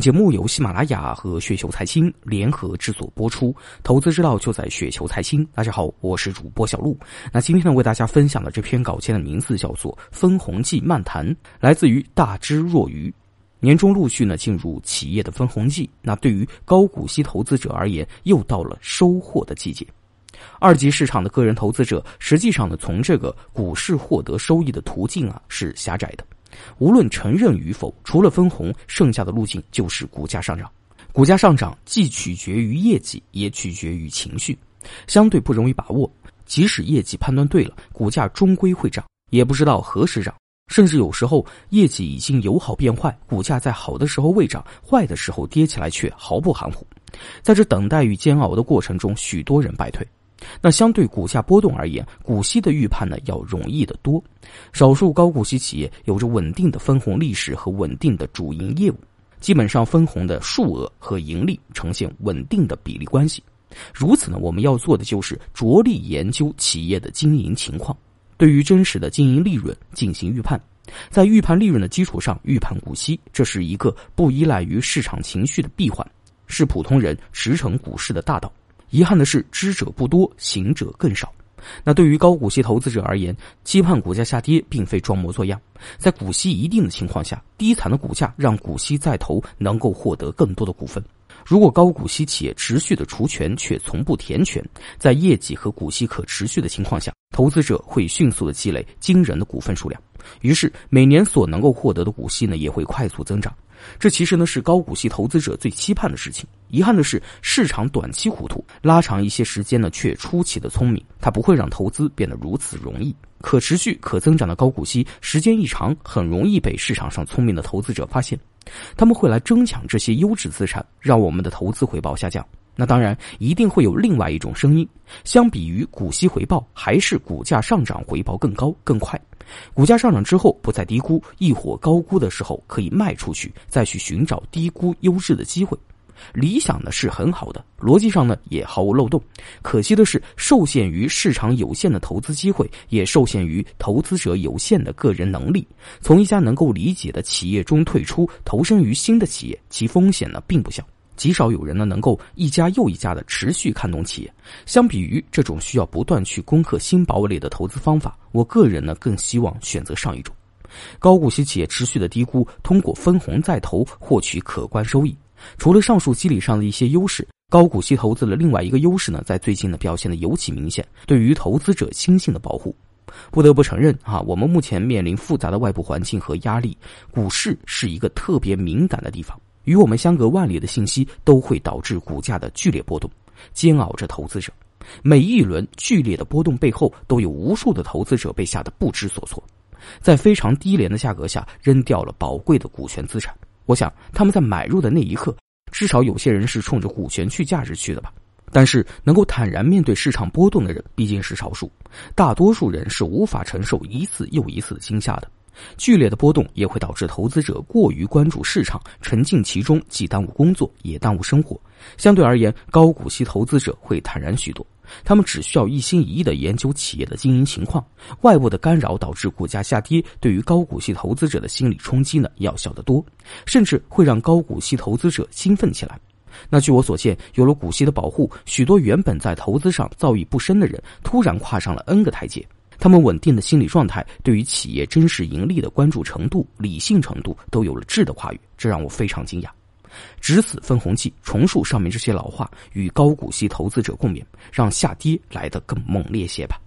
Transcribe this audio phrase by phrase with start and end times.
[0.00, 5.44] 节目由喜马拉雅和雪球财经联合制作播出，投资之道就在雪球财经。
[5.54, 6.96] 大家好，我是主播小璐。
[7.32, 11.26] 那今天呢，为大家分享的这篇稿件的名字叫做《分红季漫谈》，
[11.60, 13.12] 来自于大智若愚。
[13.60, 19.86] 年终陆续呢进入企业的分红季，那对于高股息投资者而言，又到了收获的季节。
[20.60, 26.24] 二级市场的个人投资者，实际上呢，从这个股市获得收益的途径啊是狭窄的。
[26.78, 30.70] 无论承认与否，除了分红，剩下的路径就是股价上涨。
[31.12, 34.56] 股价上涨既取决于业绩，也取决于情绪，
[35.06, 36.10] 相对不容易把握。
[36.44, 40.34] 即使业绩判断对了，股价终归会涨，也不知道何时涨。
[40.68, 46.86] 甚至有时候业绩已经由好变坏，股价在好的时候未涨，坏的时候跌起来却毫不含糊。
[47.42, 50.06] 在这等待与煎熬的过程中，许多人败退。
[50.60, 54.22] 那相对股价波动而言，股息的预判呢要容易得多。
[54.72, 58.96] 少数高股息企业有着稳定的分红历史和稳定的主营业务，
[59.40, 63.42] 基本上分红的数额和盈利呈现稳定的比例关系。
[63.92, 67.96] 如此呢，我们要做的就是着力研究企业的经营情况，
[68.36, 70.58] 对于真实的经营利润进行预判，
[71.10, 76.08] 在预判利润的基础上预判股息，这是一个不依赖于市场情绪的闭环，
[76.46, 78.50] 是普通人驰骋股市的大道。
[78.90, 81.32] 遗憾的是，知者不多，行者更少。
[81.82, 85.60] 那对于高股息投资者而言，期盼股价下跌并非装模作样。
[85.96, 91.02] 在股息一定的情况下，低残的股价让股息再投能够获得更多的股份。
[91.44, 94.64] 如果高股息企业持续的除权却从不填权，
[94.98, 100.00] 在业绩和股息可持续的情况下，投资者会迅速的积累惊人的股份数量，
[100.42, 103.54] 于是每年所能够获得的股息呢也会快速增长。
[103.98, 106.46] 这其实呢是高股息投资者最期盼的事情。
[106.68, 111.02] 遗憾的是，市场短期糊涂，拉长一些时间呢却出奇的聪明。
[111.20, 113.14] 它不会让投资变得如此容易。
[113.40, 118.38] 可持续、可增长的高股息，时间一长，很容易被市场上聪明的投资者发现，
[118.96, 122.44] 他们会来争抢这些优质资产，让我们的投资回报下降。
[122.80, 124.88] 那当然，一定会有另外一种声音：
[125.24, 129.20] 相比于股息回报，还是股价上涨回报更高更快。
[129.74, 135.76] 股价上涨之后不再低估，一伙高估的时候可以卖出去，再去寻找低估优质的机会。
[136.32, 139.20] 理想呢是很好的，逻辑上呢也毫无漏洞。
[139.60, 145.66] 可惜的是，受限于市场有限的投资机会，也受限于投资者有限的个人能力，
[146.00, 150.84] 从一家能够理解的企业中退出，投身于新的企业，其风险呢并不小。
[151.18, 154.32] 极少有人呢能够一家又一家的持续看懂企业。
[154.64, 160.34] 相比于这种需要不断去攻克新堡垒的投资方法，我个人呢更希望选择上一种。
[160.98, 165.14] 高股息企业持续的低估，通过分红再投获取可观收益。
[165.56, 172.74] 除了上述机理上的一些优势，高股息投资的另外一个优势呢，在最近呢表现的尤其明显，对于投资者心性的保护。
[173.30, 176.76] 不得不承认啊，我们目前面临复杂的外部环境和压力，
[177.10, 179.40] 股市是一个特别敏感的地方。
[179.68, 183.10] 与我们相隔万里的信息都会导致股价的剧烈波动，
[183.52, 184.50] 煎熬着投资者。
[185.02, 189.44] 每一轮剧烈的波动背后，都有无数的投资者被吓得不知所措，
[190.00, 193.36] 在非常低廉的价格下扔掉了宝贵的股权资产。
[193.66, 195.36] 我想他们在买入的那一刻，
[195.70, 198.10] 至少有些人是冲着股权去价值去的吧。
[198.50, 201.70] 但是能够坦然面对市场波动的人毕竟是少数，
[202.14, 205.30] 大多数人是无法承受一次又一次的惊吓的。
[205.76, 211.60] 剧烈的波动也会导致投资者过于关注市场，沉浸其中，既耽误工作，也耽误生活。
[211.96, 214.66] 相对而言，高股息投资者会坦然许多，
[215.04, 217.84] 他们只需要一心一意的研究企业的经营情况。
[218.22, 223.04] 外部的干扰导致股价下跌，对于高股息投资者的心理冲击呢要小得多，
[223.46, 225.98] 甚至会让高股息投资者兴奋起来。
[226.50, 232.46] 那据我所见，有了股息的保护，许多原本在投资上造诣不深的人，突然跨上了 N 个台阶。
[232.78, 239.48] 他们稳定的心理状态，对于企业真实盈利的关注程度、理性程度都有了质的跨越，这让我非常惊讶。
[240.20, 244.22] 值此分红季，重述上面这些老话，与高股息投资者共勉，
[244.52, 246.60] 让下跌来得更猛烈些吧。